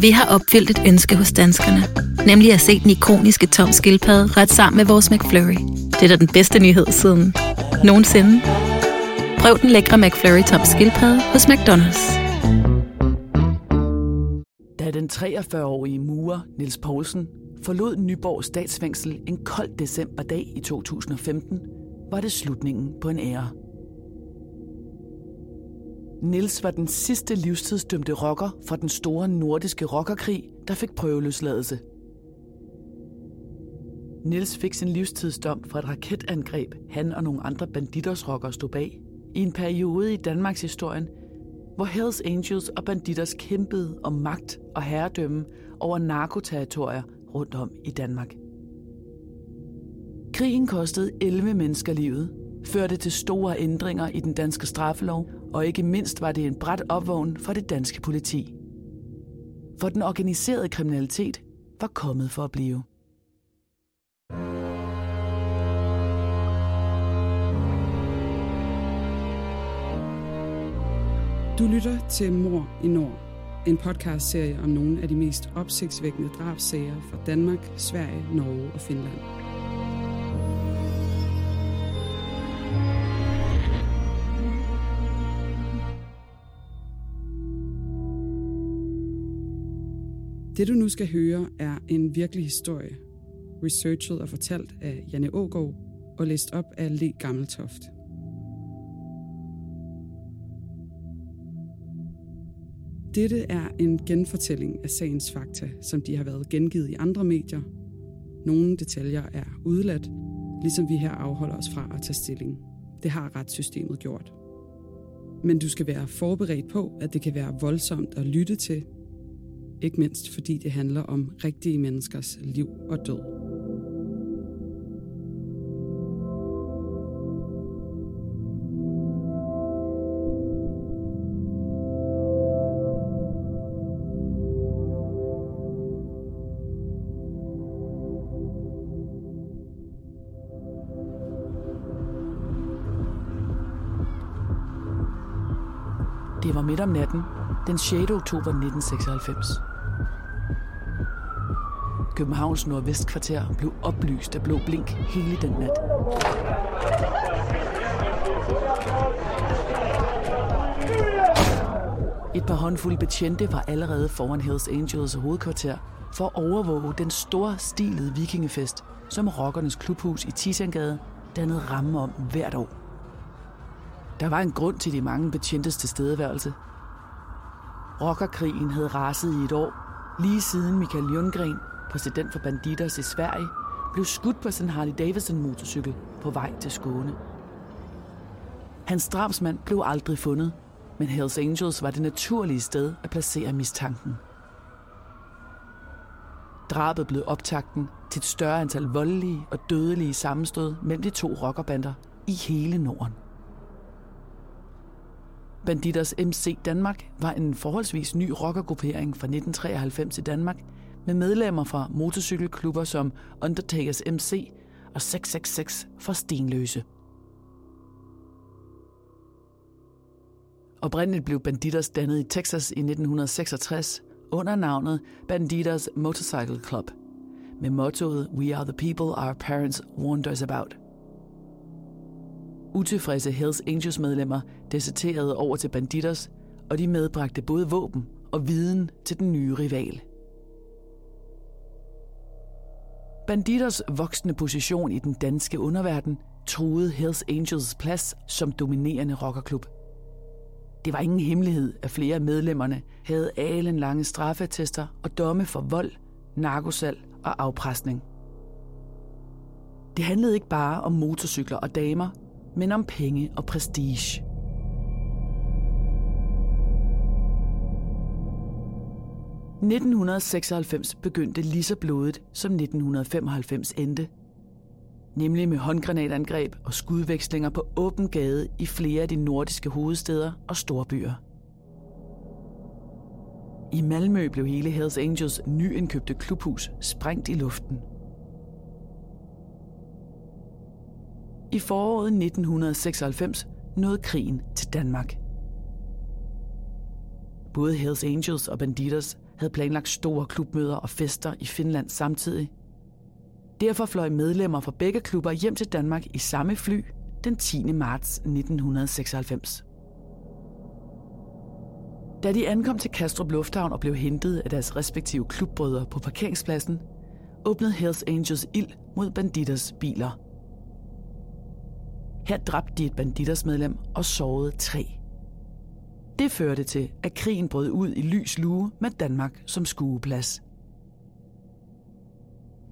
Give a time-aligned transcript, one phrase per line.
[0.00, 1.82] Vi har opfyldt et ønske hos danskerne.
[2.26, 5.56] Nemlig at se den ikoniske tom skildpadde ret sammen med vores McFlurry.
[5.90, 7.34] Det er da den bedste nyhed siden
[7.84, 8.40] nogensinde.
[9.38, 12.18] Prøv den lækre McFlurry tom skildpadde hos McDonald's.
[14.78, 17.28] Da den 43-årige murer Nils Poulsen
[17.62, 21.58] forlod Nyborg statsfængsel en kold decemberdag i 2015,
[22.10, 23.48] var det slutningen på en ære.
[26.22, 31.78] Nils var den sidste livstidsdømte rocker fra den store nordiske rockerkrig, der fik prøveløsladelse.
[34.24, 39.00] Nils fik sin livstidsdom fra et raketangreb, han og nogle andre banditers rockere stod bag,
[39.34, 41.08] i en periode i Danmarks historien,
[41.76, 45.44] hvor Hells Angels og banditers kæmpede om magt og herredømme
[45.80, 47.02] over narkoterritorier
[47.34, 48.34] rundt om i Danmark.
[50.34, 55.82] Krigen kostede 11 mennesker livet, førte til store ændringer i den danske straffelov, og ikke
[55.82, 58.54] mindst var det en bræt opvågn for det danske politi.
[59.80, 61.42] For den organiserede kriminalitet
[61.80, 62.82] var kommet for at blive.
[71.58, 73.18] Du lytter til Mor i Nord,
[73.66, 79.49] en podcastserie om nogle af de mest opsigtsvækkende drabsager fra Danmark, Sverige, Norge og Finland.
[90.56, 92.96] Det du nu skal høre er en virkelig historie,
[93.64, 95.74] researchet og fortalt af Janne Ågaard
[96.18, 97.82] og læst op af Le Gammeltoft.
[103.14, 107.60] Dette er en genfortælling af sagens fakta, som de har været gengivet i andre medier.
[108.46, 110.10] Nogle detaljer er udladt,
[110.62, 112.58] ligesom vi her afholder os fra at tage stilling.
[113.02, 114.32] Det har retssystemet gjort.
[115.44, 118.84] Men du skal være forberedt på, at det kan være voldsomt at lytte til,
[119.82, 123.40] ikke mindst fordi det handler om rigtige menneskers liv og død.
[146.42, 147.20] Det var midt om natten,
[147.66, 148.10] den 6.
[148.10, 149.69] oktober 1996.
[152.20, 155.70] Københavns nordvestkvarter blev oplyst af blå blink hele den nat.
[162.34, 165.76] Et par håndfulde betjente var allerede foran Hells Angels hovedkvarter
[166.12, 170.98] for at overvåge den store stilede vikingefest, som rockernes klubhus i Tisangade
[171.36, 172.68] dannede ramme om hvert år.
[174.20, 176.54] Der var en grund til de mange betjentes tilstedeværelse.
[178.00, 179.72] Rockerkrigen havde raset i et år,
[180.22, 181.56] lige siden Michael Ljunggren,
[181.90, 183.48] præsident for Banditers i Sverige,
[183.92, 187.14] blev skudt på sin Harley Davidson motorcykel på vej til Skåne.
[188.86, 190.52] Hans drabsmand blev aldrig fundet,
[190.98, 194.14] men Hells Angels var det naturlige sted at placere mistanken.
[196.70, 201.92] Drabet blev optakten til et større antal voldelige og dødelige sammenstød mellem de to rockerbander
[202.26, 203.14] i hele Norden.
[205.66, 210.56] Banditers MC Danmark var en forholdsvis ny rockergruppering fra 1993 i Danmark,
[211.10, 213.12] med medlemmer fra motorcykelklubber som
[213.42, 214.52] Undertakers MC
[214.94, 216.84] og 666 for Stenløse.
[220.82, 226.90] Oprindeligt blev Banditers dannet i Texas i 1966 under navnet Banditers Motorcycle Club,
[227.60, 230.76] med mottoet We are the people our parents warned us about.
[232.74, 234.40] Utilfredse Hells Angels medlemmer
[234.72, 236.30] deserterede over til Banditers,
[236.70, 240.00] og de medbragte både våben og viden til den nye rival.
[243.30, 249.66] Banditers voksende position i den danske underverden truede Hells Angels plads som dominerende rockerklub.
[250.84, 253.30] Det var ingen hemmelighed, at flere af medlemmerne havde
[253.78, 255.90] lange straffetester og domme for vold,
[256.36, 258.02] narkosal og afpresning.
[259.96, 262.08] Det handlede ikke bare om motorcykler og damer,
[262.56, 264.29] men om penge og prestige.
[269.62, 274.08] 1996 begyndte lige så blodet, som 1995 endte.
[275.16, 280.56] Nemlig med håndgranatangreb og skudvekslinger på åben gade i flere af de nordiske hovedsteder og
[280.56, 281.12] storbyer.
[283.72, 287.78] I Malmø blev hele Hells Angels nyindkøbte klubhus sprængt i luften–
[291.52, 293.46] I foråret 1996
[293.76, 295.16] nåede krigen til Danmark.
[297.54, 302.50] Både Hells Angels og Banditers havde planlagt store klubmøder og fester i Finland samtidig.
[303.60, 306.84] Derfor fløj medlemmer fra begge klubber hjem til Danmark i samme fly
[307.24, 307.72] den 10.
[307.72, 309.64] marts 1996.
[312.22, 316.80] Da de ankom til Kastrup Lufthavn og blev hentet af deres respektive klubbrødre på parkeringspladsen,
[317.44, 320.20] åbnede Hells Angels ild mod banditters biler.
[322.26, 324.99] Her dræbte de et banditers medlem og sårede tre.
[326.20, 330.42] Det førte til, at krigen brød ud i lys lue med Danmark som skueplads.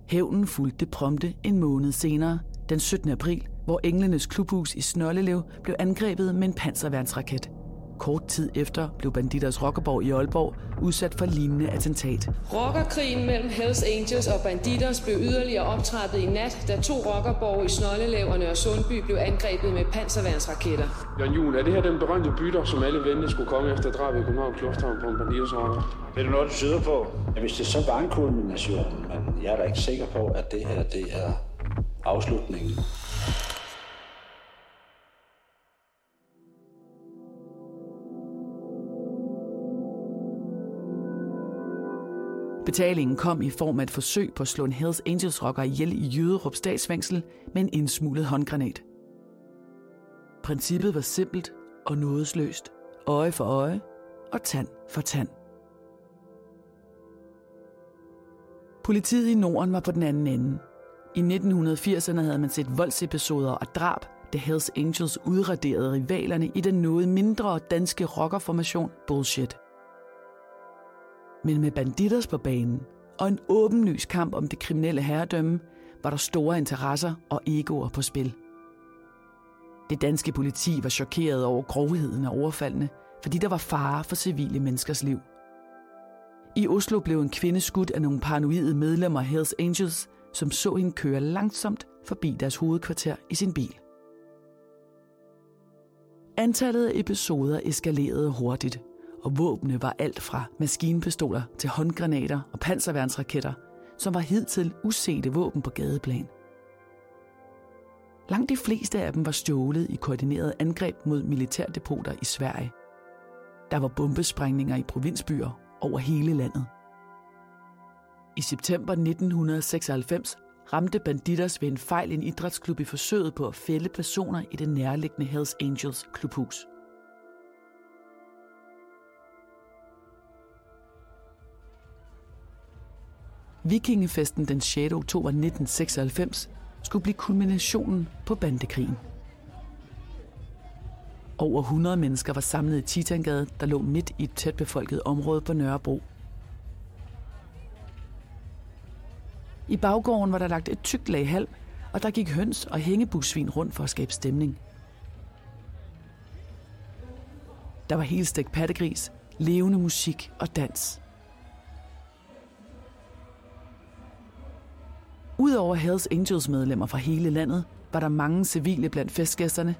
[0.08, 3.10] Hævnen fulgte prompte en måned senere, den 17.
[3.10, 7.50] april, hvor Englenes klubhus i Snollelev blev angrebet med en panserværnsraket–
[7.98, 12.28] Kort tid efter blev Banditers Rockerborg i Aalborg udsat for lignende attentat.
[12.52, 17.68] Rockerkrigen mellem Hells Angels og Banditers blev yderligere optrappet i nat, da to rockerborg i
[17.68, 20.88] Snollelev og Sundby blev angrebet med panserværnsraketter.
[21.18, 24.20] Jørgen Juhl, er det her den berømte bytter, som alle ventede skulle komme efter drabet
[24.20, 25.82] i København Lufthavn på en Banditers rocker?
[26.14, 27.06] Det er noget, du tyder på.
[27.36, 30.52] Ja, hvis det så var en kulmination, men jeg er da ikke sikker på, at
[30.52, 31.30] det her det er
[32.04, 32.78] afslutningen.
[42.68, 45.92] Betalingen kom i form af et forsøg på at slå en Hells Angels rocker ihjel
[45.92, 47.22] i Jøderup statsfængsel
[47.54, 48.82] med en indsmuglet håndgranat.
[50.42, 51.52] Princippet var simpelt
[51.86, 52.72] og nådesløst.
[53.06, 53.80] Øje for øje
[54.32, 55.28] og tand for tand.
[58.84, 60.58] Politiet i Norden var på den anden ende.
[61.14, 64.00] I 1980'erne havde man set voldsepisoder og drab,
[64.32, 69.56] da Hells Angels udraderede rivalerne i den noget mindre danske rockerformation Bullshit–
[71.44, 72.80] men med banditters på banen
[73.18, 75.60] og en åbenlys kamp om det kriminelle herredømme,
[76.02, 78.34] var der store interesser og egoer på spil.
[79.90, 82.88] Det danske politi var chokeret over grovheden af overfaldene,
[83.22, 85.18] fordi der var fare for civile menneskers liv.
[86.56, 90.74] I Oslo blev en kvinde skudt af nogle paranoide medlemmer af Hells Angels, som så
[90.74, 93.78] hende køre langsomt forbi deres hovedkvarter i sin bil.
[96.36, 98.80] Antallet af episoder eskalerede hurtigt,
[99.24, 103.52] og våbne var alt fra maskinpistoler til håndgranater og panserværnsraketter,
[103.98, 106.28] som var hidtil usete våben på gadeplan.
[108.28, 112.72] Langt de fleste af dem var stjålet i koordineret angreb mod militærdepoter i Sverige.
[113.70, 116.66] Der var bombesprængninger i provinsbyer over hele landet.
[118.36, 120.36] I september 1996
[120.72, 124.68] ramte banditers ved en fejl en idrætsklub i forsøget på at fælde personer i det
[124.68, 126.66] nærliggende Hells Angels klubhus.
[133.64, 134.92] Vikingefesten den 6.
[134.92, 136.50] oktober 1996
[136.82, 138.96] skulle blive kulminationen på bandekrigen.
[141.38, 145.40] Over 100 mennesker var samlet i Titangade, der lå midt i et tæt befolket område
[145.40, 146.02] på Nørrebro.
[149.68, 151.48] I baggården var der lagt et tykt lag halm,
[151.92, 154.58] og der gik høns og hængebusvin rundt for at skabe stemning.
[157.90, 161.00] Der var helstegt pattegris, levende musik og dans–
[165.38, 169.74] Udover Hells Angels medlemmer fra hele landet, var der mange civile blandt festgæsterne,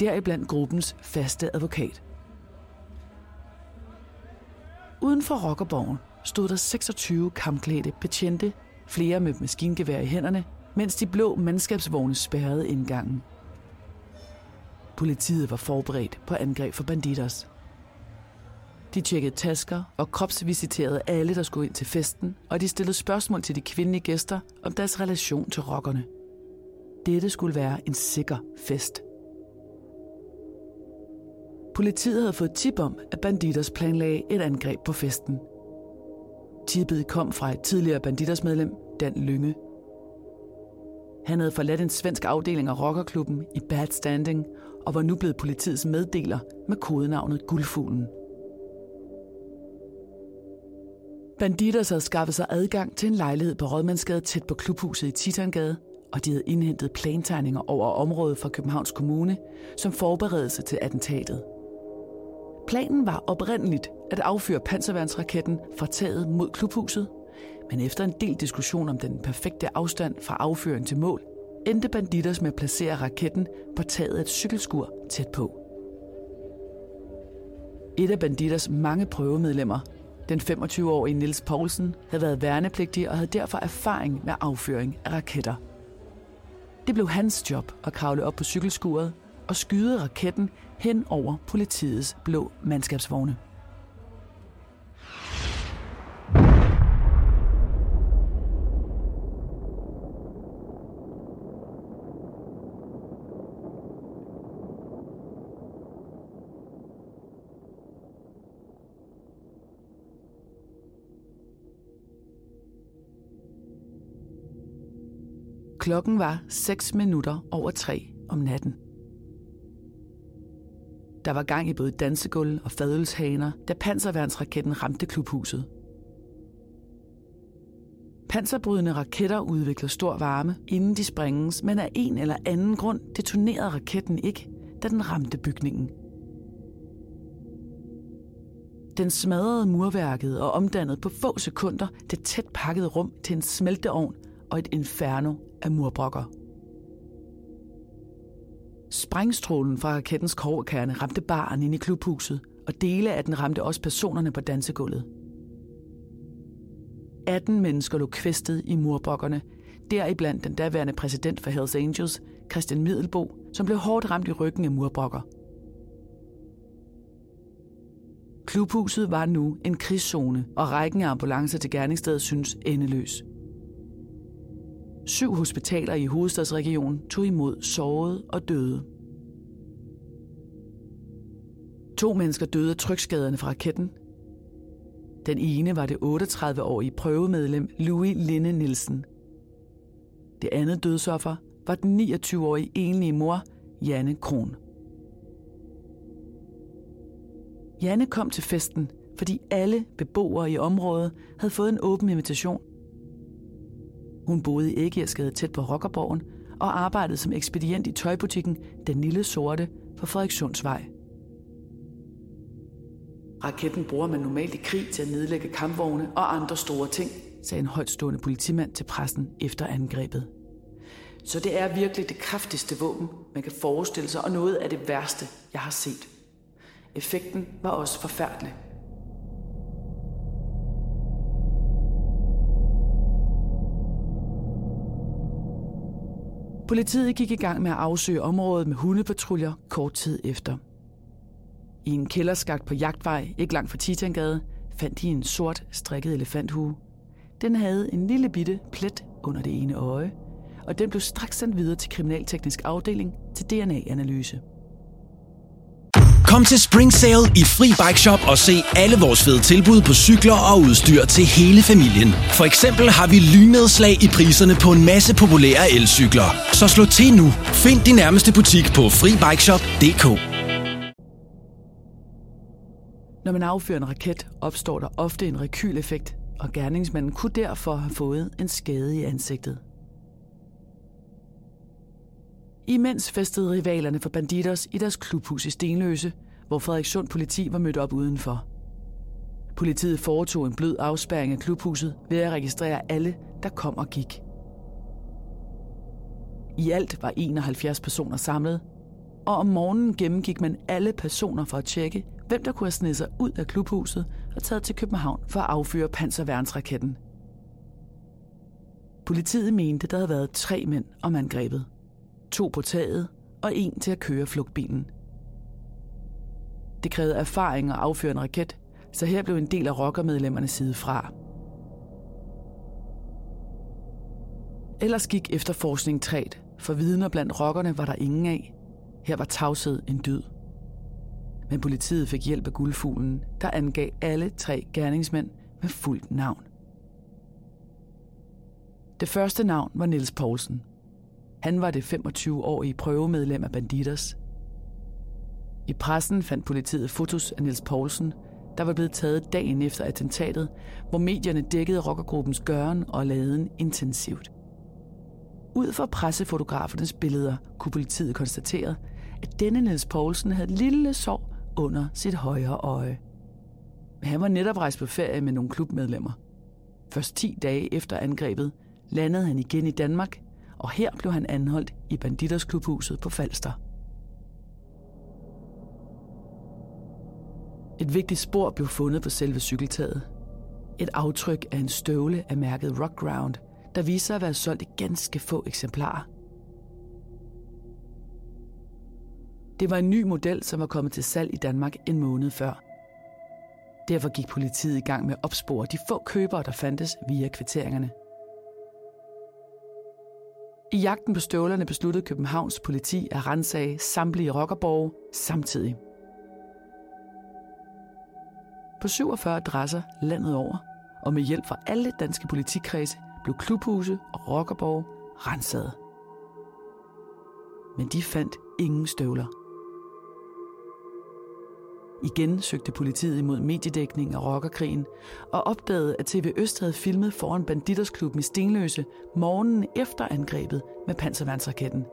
[0.00, 2.02] deriblandt gruppens faste advokat.
[5.00, 8.52] Uden for Rockerborgen stod der 26 kampklædte betjente,
[8.86, 13.22] flere med maskingevær i hænderne, mens de blå mandskabsvogne spærrede indgangen.
[14.96, 17.48] Politiet var forberedt på angreb for banditers.
[18.96, 23.42] De tjekkede tasker og kropsvisiterede alle, der skulle ind til festen, og de stillede spørgsmål
[23.42, 26.04] til de kvindelige gæster om deres relation til rockerne.
[27.06, 28.36] Dette skulle være en sikker
[28.66, 29.02] fest.
[31.74, 35.38] Politiet havde fået tip om, at banditers planlagde et angreb på festen.
[36.68, 39.54] Tippet kom fra et tidligere banditers medlem, Dan Lynge.
[41.26, 44.46] Han havde forladt en svensk afdeling af rockerklubben i Bad Standing
[44.86, 46.38] og var nu blevet politiets meddeler
[46.68, 48.06] med kodenavnet Guldfuglen.
[51.38, 55.76] Banditers havde skaffet sig adgang til en lejlighed på Rådmandsgade tæt på klubhuset i Titangade,
[56.12, 59.36] og de havde indhentet plantegninger over området fra Københavns Kommune
[59.76, 61.42] som forberedelse til attentatet.
[62.66, 67.06] Planen var oprindeligt at affyre panserværnsraketten fra taget mod klubhuset,
[67.70, 71.22] men efter en del diskussion om den perfekte afstand fra affyring til mål,
[71.66, 75.60] endte Banditters med at placere raketten på taget af et cykelskur tæt på.
[77.98, 79.80] Et af Banditters mange prøvemedlemmer
[80.28, 85.54] den 25-årige Nils Poulsen havde været værnepligtig og havde derfor erfaring med afføring af raketter.
[86.86, 89.12] Det blev hans job at kravle op på cykelskuret
[89.48, 93.36] og skyde raketten hen over politiets blå mandskabsvogne.
[115.86, 118.74] Klokken var 6 minutter over 3 om natten.
[121.24, 125.64] Der var gang i både dansegulv og fadølshaner, da panserværnsraketten ramte klubhuset.
[128.28, 133.68] Panserbrydende raketter udvikler stor varme, inden de sprænges, men af en eller anden grund detonerede
[133.68, 134.50] raketten ikke,
[134.82, 135.90] da den ramte bygningen.
[138.96, 144.14] Den smadrede murværket og omdannede på få sekunder det tæt pakkede rum til en smelteovn
[144.50, 146.30] og et inferno af murbrokker.
[148.90, 153.82] Sprængstrålen fra rakettens koverkerne ramte baren ind i klubhuset, og dele af den ramte også
[153.82, 155.04] personerne på dansegulvet.
[157.26, 159.40] 18 mennesker lå kvæstet i murbrokkerne,
[159.90, 162.22] deriblandt den daværende præsident for Hells Angels,
[162.52, 165.20] Christian Middelbo, som blev hårdt ramt i ryggen af murbrokker.
[168.46, 173.24] Klubhuset var nu en krigszone, og rækken af ambulancer til gerningsstedet synes endeløs.
[175.06, 178.82] Syv hospitaler i hovedstadsregionen tog imod sårede og døde.
[181.98, 183.90] To mennesker døde af trykskaderne fra raketten.
[185.26, 189.04] Den ene var det 38-årige prøvemedlem Louis Linde Nielsen.
[190.42, 191.36] Det andet dødsoffer
[191.66, 193.42] var den 29-årige enlige mor,
[193.82, 194.56] Janne Kron.
[197.82, 202.60] Janne kom til festen, fordi alle beboere i området havde fået en åben invitation.
[204.26, 206.22] Hun boede i Æggersgade tæt på Rockerborgen
[206.60, 208.56] og arbejdede som ekspedient i tøjbutikken
[208.86, 210.84] Den Lille Sorte på Frederikssundsvej.
[213.44, 217.10] Raketten bruger man normalt i krig til at nedlægge kampvogne og andre store ting,
[217.42, 220.26] sagde en højtstående politimand til pressen efter angrebet.
[221.24, 224.88] Så det er virkelig det kraftigste våben, man kan forestille sig, og noget af det
[224.88, 226.08] værste, jeg har set.
[226.94, 228.54] Effekten var også forfærdelig.
[236.68, 240.56] Politiet gik i gang med at afsøge området med hundepatruljer kort tid efter.
[241.84, 244.40] I en kælderskagt på Jagtvej, ikke langt fra Titangade,
[244.78, 246.74] fandt de en sort strikket elefanthue.
[247.40, 250.12] Den havde en lille bitte plet under det ene øje,
[250.66, 254.40] og den blev straks sendt videre til kriminalteknisk afdeling til DNA-analyse.
[256.32, 259.94] Kom til Spring Sale i Fri Bike Shop og se alle vores fede tilbud på
[259.94, 262.10] cykler og udstyr til hele familien.
[262.38, 266.28] For eksempel har vi lynnedslag i priserne på en masse populære elcykler.
[266.52, 267.26] Så slå til nu.
[267.64, 270.04] Find din nærmeste butik på FriBikeShop.dk.
[273.24, 277.94] Når man affyrer en raket, opstår der ofte en rekyleffekt, og gerningsmanden kunne derfor have
[277.94, 279.58] fået en skade i ansigtet.
[282.68, 286.12] Imens festede rivalerne for Bandidos i deres klubhus i Stenløse,
[286.48, 288.44] hvor Frederikssund politi var mødt op udenfor.
[289.56, 294.22] Politiet foretog en blød afspærring af klubhuset ved at registrere alle, der kom og gik.
[296.58, 298.60] I alt var 71 personer samlet,
[299.26, 302.96] og om morgenen gennemgik man alle personer for at tjekke, hvem der kunne have snedet
[302.96, 304.06] sig ud af klubhuset
[304.36, 306.98] og taget til København for at affyre panserværnsraketten.
[309.06, 311.64] Politiet mente, der havde været tre mænd om angrebet.
[312.30, 313.08] To på taget
[313.42, 314.86] og en til at køre flugtbilen.
[316.82, 318.56] Det krævede erfaring at afføre en raket,
[318.92, 321.12] så her blev en del af rockermedlemmerne side fra.
[324.80, 328.54] Ellers gik efterforskning træt, for vidner blandt rockerne var der ingen af.
[329.04, 330.22] Her var tavshed en dyd.
[331.50, 335.30] Men politiet fik hjælp af guldfuglen, der angav alle tre gerningsmænd
[335.62, 336.42] med fuldt navn.
[339.00, 340.62] Det første navn var Niels Poulsen.
[341.46, 344.16] Han var det 25-årige prøvemedlem af Banditas.
[345.66, 348.12] I pressen fandt politiet fotos af Niels Poulsen,
[348.58, 350.48] der var blevet taget dagen efter attentatet,
[350.90, 354.32] hvor medierne dækkede rockergruppens gøren og laden intensivt.
[355.54, 358.74] Ud fra pressefotografernes billeder kunne politiet konstatere,
[359.22, 362.98] at denne Niels Poulsen havde et lille sår under sit højre øje.
[364.00, 366.12] Men han var netop rejst på ferie med nogle klubmedlemmer.
[366.92, 368.52] Først 10 dage efter angrebet
[368.90, 370.20] landede han igen i Danmark,
[370.58, 373.52] og her blev han anholdt i Banditers klubhuset på Falster.
[377.80, 380.02] Et vigtigt spor blev fundet på selve cykeltaget.
[380.78, 383.34] Et aftryk af en støvle af mærket Rockground,
[383.74, 386.08] der viser at være solgt i ganske få eksemplarer.
[389.60, 392.62] Det var en ny model, som var kommet til salg i Danmark en måned før.
[393.88, 397.90] Derfor gik politiet i gang med at opspore de få købere, der fandtes via kvitteringerne.
[400.72, 405.76] I jagten på støvlerne besluttede Københavns politi at rensage samtlige rockerborge samtidig.
[408.80, 410.56] På 47 adresser landet over,
[411.02, 414.84] og med hjælp fra alle danske politikredse, blev klubhuse og rockerborge
[415.16, 415.72] renset.
[417.78, 419.45] Men de fandt ingen støvler.
[422.04, 424.86] Igen søgte politiet imod mediedækning af rockerkrigen
[425.32, 428.84] og opdagede, at TV Øst havde filmet foran Banditersklubben i Stenløse
[429.16, 431.84] morgenen efter angrebet med panservandsraketten.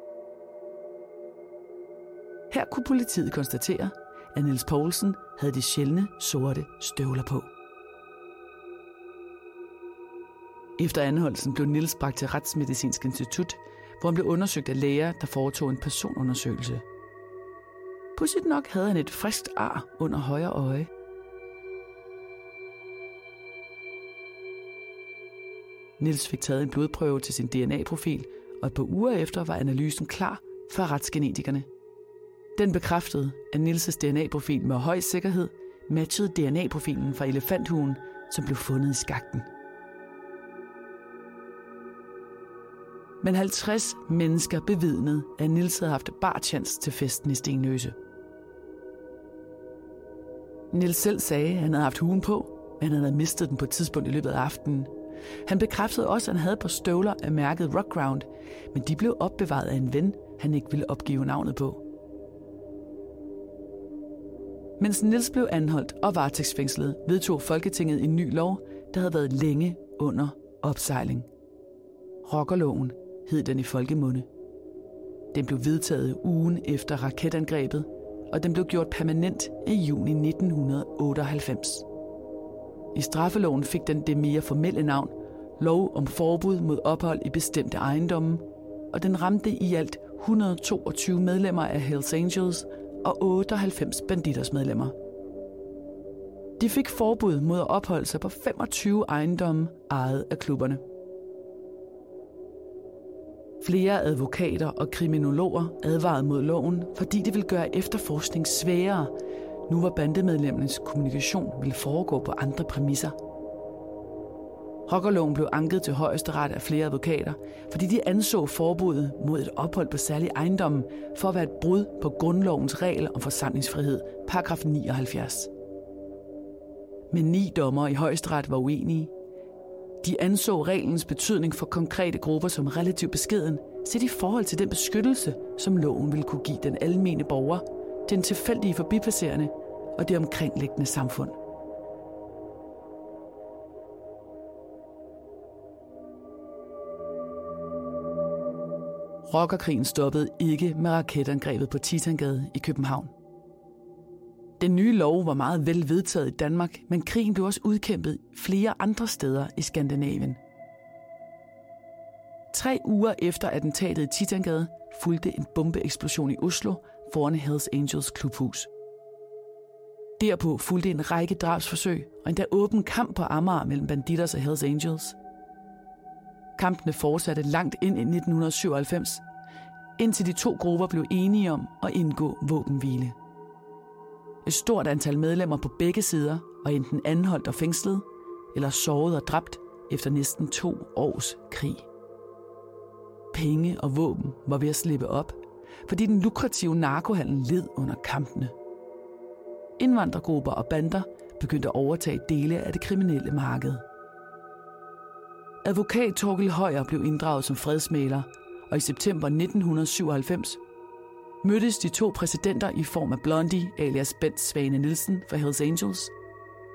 [2.54, 3.90] Her kunne politiet konstatere,
[4.36, 7.44] at Niels Poulsen havde de sjældne sorte støvler på.
[10.80, 13.56] Efter anholdelsen blev Nils bragt til Retsmedicinsk Institut,
[14.02, 16.82] hvor han blev undersøgt af læger, der foretog en personundersøgelse.
[18.18, 20.88] Pudsigt nok havde han et friskt ar under højre øje.
[26.00, 28.26] Nils fik taget en blodprøve til sin DNA-profil,
[28.62, 30.40] og et par uger efter var analysen klar
[30.72, 31.64] for retsgenetikerne.
[32.58, 35.50] Den bekræftede, at Nils' DNA-profil med høj sikkerhed
[35.90, 37.96] matchede DNA-profilen fra elefanthugen,
[38.36, 39.42] som blev fundet i skakten.
[43.24, 47.94] Men 50 mennesker bevidnede, at Nils havde haft barchans til festen i Stenløse.
[50.74, 53.66] Nils selv sagde, at han havde haft hugen på, men han havde mistet den på
[53.66, 54.88] et tidspunkt i løbet af aftenen.
[55.48, 58.22] Han bekræftede også, at han havde på støvler af mærket Rockground,
[58.74, 61.84] men de blev opbevaret af en ven, han ikke ville opgive navnet på.
[64.82, 68.60] Mens Nils blev anholdt og varetægtsfængslet, vedtog Folketinget en ny lov,
[68.94, 70.28] der havde været længe under
[70.62, 71.24] opsejling.
[72.34, 72.92] Rockerloven
[73.30, 74.24] hed den i folkemunde.
[75.36, 77.86] Den blev vedtaget ugen efter raketangrebet,
[78.34, 81.68] og den blev gjort permanent i juni 1998.
[82.96, 85.10] I straffeloven fik den det mere formelle navn
[85.62, 88.38] Lov om forbud mod ophold i bestemte ejendomme,
[88.94, 92.66] og den ramte i alt 122 medlemmer af Hells Angels
[93.06, 94.88] og 98 banditers medlemmer.
[96.62, 100.78] De fik forbud mod at opholde sig på 25 ejendomme ejet af klubberne.
[103.66, 109.06] Flere advokater og kriminologer advarede mod loven, fordi det ville gøre efterforskning sværere,
[109.72, 113.10] nu hvor bandemedlemmernes kommunikation ville foregå på andre præmisser.
[114.92, 117.34] Rockerloven blev anket til højesteret af flere advokater,
[117.72, 120.84] fordi de anså forbuddet mod et ophold på særlig ejendom
[121.18, 125.48] for at være et brud på grundlovens regel om forsamlingsfrihed, paragraf 79.
[127.14, 129.10] Men ni dommer i højesteret var uenige,
[130.06, 134.70] de anså reglens betydning for konkrete grupper som relativt beskeden, set i forhold til den
[134.70, 137.60] beskyttelse, som loven ville kunne give den almene borger,
[138.10, 139.50] den tilfældige forbipasserende
[139.98, 141.30] og det omkringliggende samfund.
[149.34, 153.23] Rockerkrigen stoppede ikke med raketangrebet på Titangade i København.
[154.64, 158.74] Den nye lov var meget vel vedtaget i Danmark, men krigen blev også udkæmpet flere
[158.80, 160.36] andre steder i Skandinavien.
[162.56, 164.68] Tre uger efter attentatet i Titangade
[165.04, 166.74] fulgte en bombeeksplosion i Oslo
[167.14, 168.68] foran Hells Angels klubhus.
[170.22, 174.64] Derpå fulgte en række drabsforsøg og endda åben kamp på Amager mellem Banditers og Hells
[174.64, 175.16] Angels.
[176.60, 179.10] Kampene fortsatte langt ind i 1997,
[180.00, 183.12] indtil de to grupper blev enige om at indgå våbenhvile.
[184.48, 188.02] Et stort antal medlemmer på begge sider var enten anholdt og fængslet,
[188.56, 189.60] eller såret og dræbt
[189.92, 191.76] efter næsten to års krig.
[193.34, 195.34] Penge og våben var ved at slippe op,
[195.90, 198.50] fordi den lukrative narkohandel led under kampene.
[199.80, 201.02] Indvandrergrupper og bander
[201.40, 203.74] begyndte at overtage dele af det kriminelle marked.
[205.66, 208.22] Advokat Torkel Højer blev inddraget som fredsmæler,
[208.72, 210.58] og i september 1997
[211.46, 216.10] mødtes de to præsidenter i form af Blondie alias Bent Svane Nielsen for Hells Angels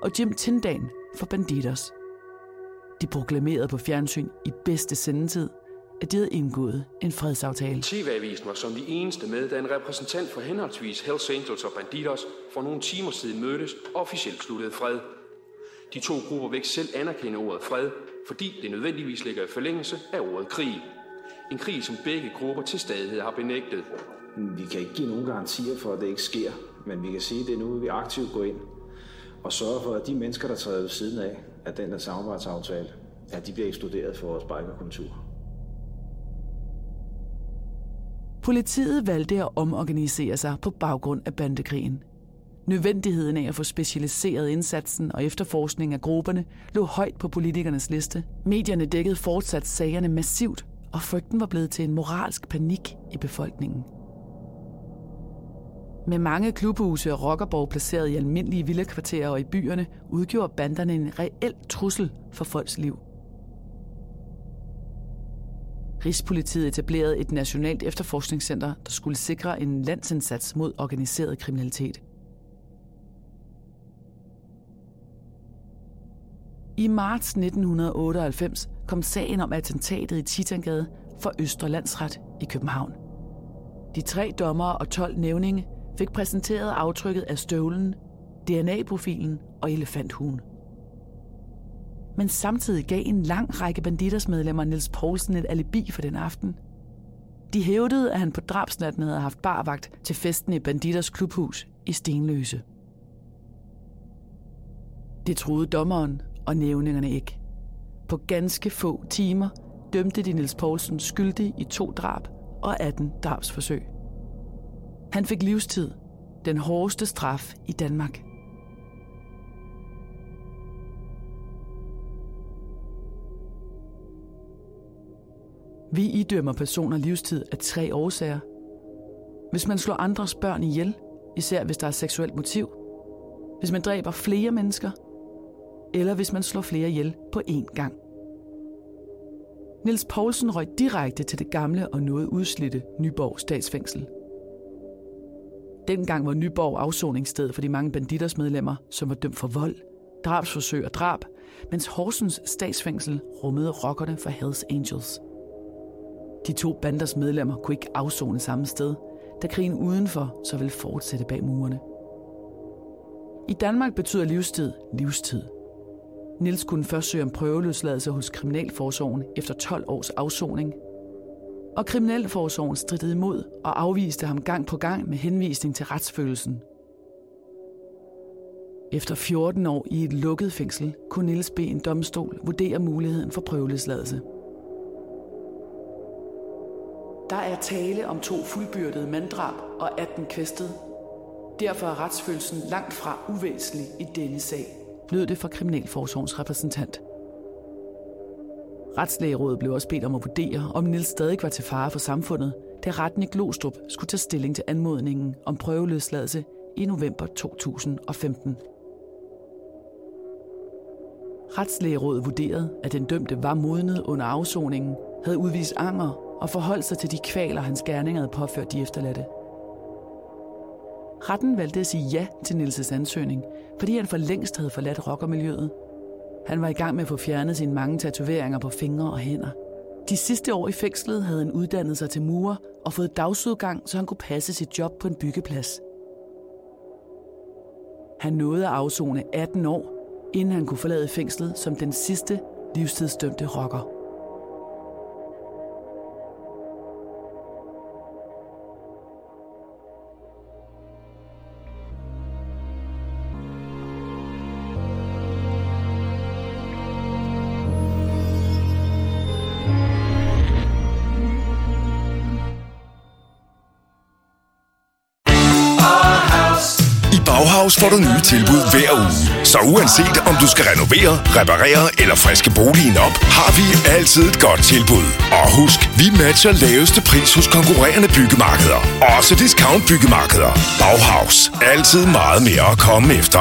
[0.01, 1.93] og Jim Tindan for Banditers.
[3.01, 5.49] De proklamerede på fjernsyn i bedste sendetid,
[6.01, 7.81] at de havde indgået en fredsaftale.
[7.81, 12.25] TV-avisen var som de eneste med, da en repræsentant for henholdsvis Hells Angels og Banditers
[12.53, 14.99] for nogle timer siden mødtes og officielt sluttede fred.
[15.93, 17.89] De to grupper vil ikke selv anerkende ordet fred,
[18.27, 20.83] fordi det nødvendigvis ligger i forlængelse af ordet krig.
[21.51, 23.83] En krig, som begge grupper til stadighed har benægtet.
[24.37, 26.51] Vi kan ikke give nogen garantier for, at det ikke sker,
[26.85, 28.57] men vi kan sige, at det er nu, vi aktivt går ind
[29.43, 32.87] og sørger for, at de mennesker, der træder ved siden af, af den der samarbejdsaftale,
[33.31, 35.23] at de bliver ekskluderet for vores bikerkultur.
[38.41, 42.03] Politiet valgte at omorganisere sig på baggrund af bandekrigen.
[42.67, 48.23] Nødvendigheden af at få specialiseret indsatsen og efterforskning af grupperne lå højt på politikernes liste.
[48.45, 53.83] Medierne dækkede fortsat sagerne massivt, og frygten var blevet til en moralsk panik i befolkningen.
[56.09, 61.19] Med mange klubhuse og rockerborg placeret i almindelige villakvarterer og i byerne, udgjorde banderne en
[61.19, 62.99] reel trussel for folks liv.
[66.05, 72.01] Rigspolitiet etablerede et nationalt efterforskningscenter, der skulle sikre en landsindsats mod organiseret kriminalitet.
[76.77, 80.87] I marts 1998 kom sagen om attentatet i Titangade
[81.21, 82.91] for Østre Landsret i København.
[83.95, 85.67] De tre dommere og 12 nævninge
[85.99, 87.95] fik præsenteret aftrykket af støvlen,
[88.47, 90.41] DNA-profilen og elefanthugen.
[92.17, 96.55] Men samtidig gav en lang række banditersmedlemmer Niels Poulsen et alibi for den aften.
[97.53, 101.93] De hævdede, at han på drabsnatten havde haft barvagt til festen i Banditers klubhus i
[101.93, 102.61] Stenløse.
[105.27, 107.39] Det troede dommeren og nævningerne ikke.
[108.07, 109.49] På ganske få timer
[109.93, 112.27] dømte de Niels Poulsen skyldig i to drab
[112.61, 113.98] og 18 drabsforsøg.
[115.11, 115.91] Han fik livstid,
[116.45, 118.23] den hårdeste straf i Danmark.
[125.91, 128.39] Vi idømmer personer livstid af tre årsager.
[129.51, 130.95] Hvis man slår andres børn ihjel,
[131.37, 132.69] især hvis der er seksuelt motiv.
[133.59, 134.91] Hvis man dræber flere mennesker,
[135.93, 137.93] eller hvis man slår flere ihjel på én gang.
[139.85, 144.07] Niels Poulsen røg direkte til det gamle og noget udslidte Nyborg statsfængsel.
[145.89, 149.75] Dengang var Nyborg afsoningssted for de mange banditters medlemmer, som var dømt for vold,
[150.25, 151.25] drabsforsøg og drab,
[151.71, 155.19] mens Horsens statsfængsel rummede rockerne for Hells Angels.
[156.47, 158.95] De to banders medlemmer kunne ikke afzone samme sted,
[159.41, 161.79] da krigen udenfor så ville fortsætte bag murene.
[163.49, 165.41] I Danmark betyder livstid livstid–
[166.39, 170.73] Nils kunne først søge om prøveløsladelse hos Kriminalforsorgen efter 12 års afsoning.
[171.79, 176.61] Og Kriminalforsorgen strittede imod og afviste ham gang på gang med henvisning til retsfølelsen.
[178.91, 183.41] Efter 14 år i et lukket fængsel kunne Niels bede en domstol vurdere muligheden for
[183.41, 184.21] prøveløsladelse.
[187.29, 190.69] Der er tale om to fuldbyrdede manddrab og 18 kvæstede.
[191.59, 194.65] Derfor er retsfølelsen langt fra uvæsentlig i denne sag
[195.11, 197.01] lød det fra Kriminalforsorgens repræsentant.
[198.99, 202.53] Retslægerådet blev også bedt om at vurdere, om Nils stadig var til fare for samfundet,
[202.85, 206.43] da retten i Glostrup skulle tage stilling til anmodningen om prøveløsladelse
[206.77, 208.57] i november 2015.
[211.57, 216.09] Retslægerådet vurderede, at den dømte var modnet under afsoningen, havde udvist anger
[216.41, 219.25] og forholdt sig til de kvaler, hans gerninger havde påført de efterladte.
[221.21, 223.43] Retten valgte at sige ja til Nils' ansøgning,
[223.79, 225.71] fordi han for længst havde forladt rockermiljøet.
[226.49, 229.49] Han var i gang med at få fjernet sine mange tatoveringer på fingre og hænder.
[230.09, 233.97] De sidste år i fængslet havde han uddannet sig til murer og fået dagsudgang, så
[233.97, 235.79] han kunne passe sit job på en byggeplads.
[238.19, 239.93] Han nåede at afzone 18 år,
[240.33, 242.39] inden han kunne forlade fængslet som den sidste
[242.75, 243.98] livstidsdømte rocker.
[267.69, 269.45] Bauhaus får du nye tilbud hver uge.
[269.45, 273.65] Så uanset om du skal renovere, reparere eller friske boligen op, har vi
[273.97, 275.05] altid et godt tilbud.
[275.31, 278.81] Og husk, vi matcher laveste pris hos konkurrerende byggemarkeder.
[279.17, 280.51] Også discount byggemarkeder.
[280.79, 281.51] Bauhaus.
[281.73, 283.39] Altid meget mere at komme efter.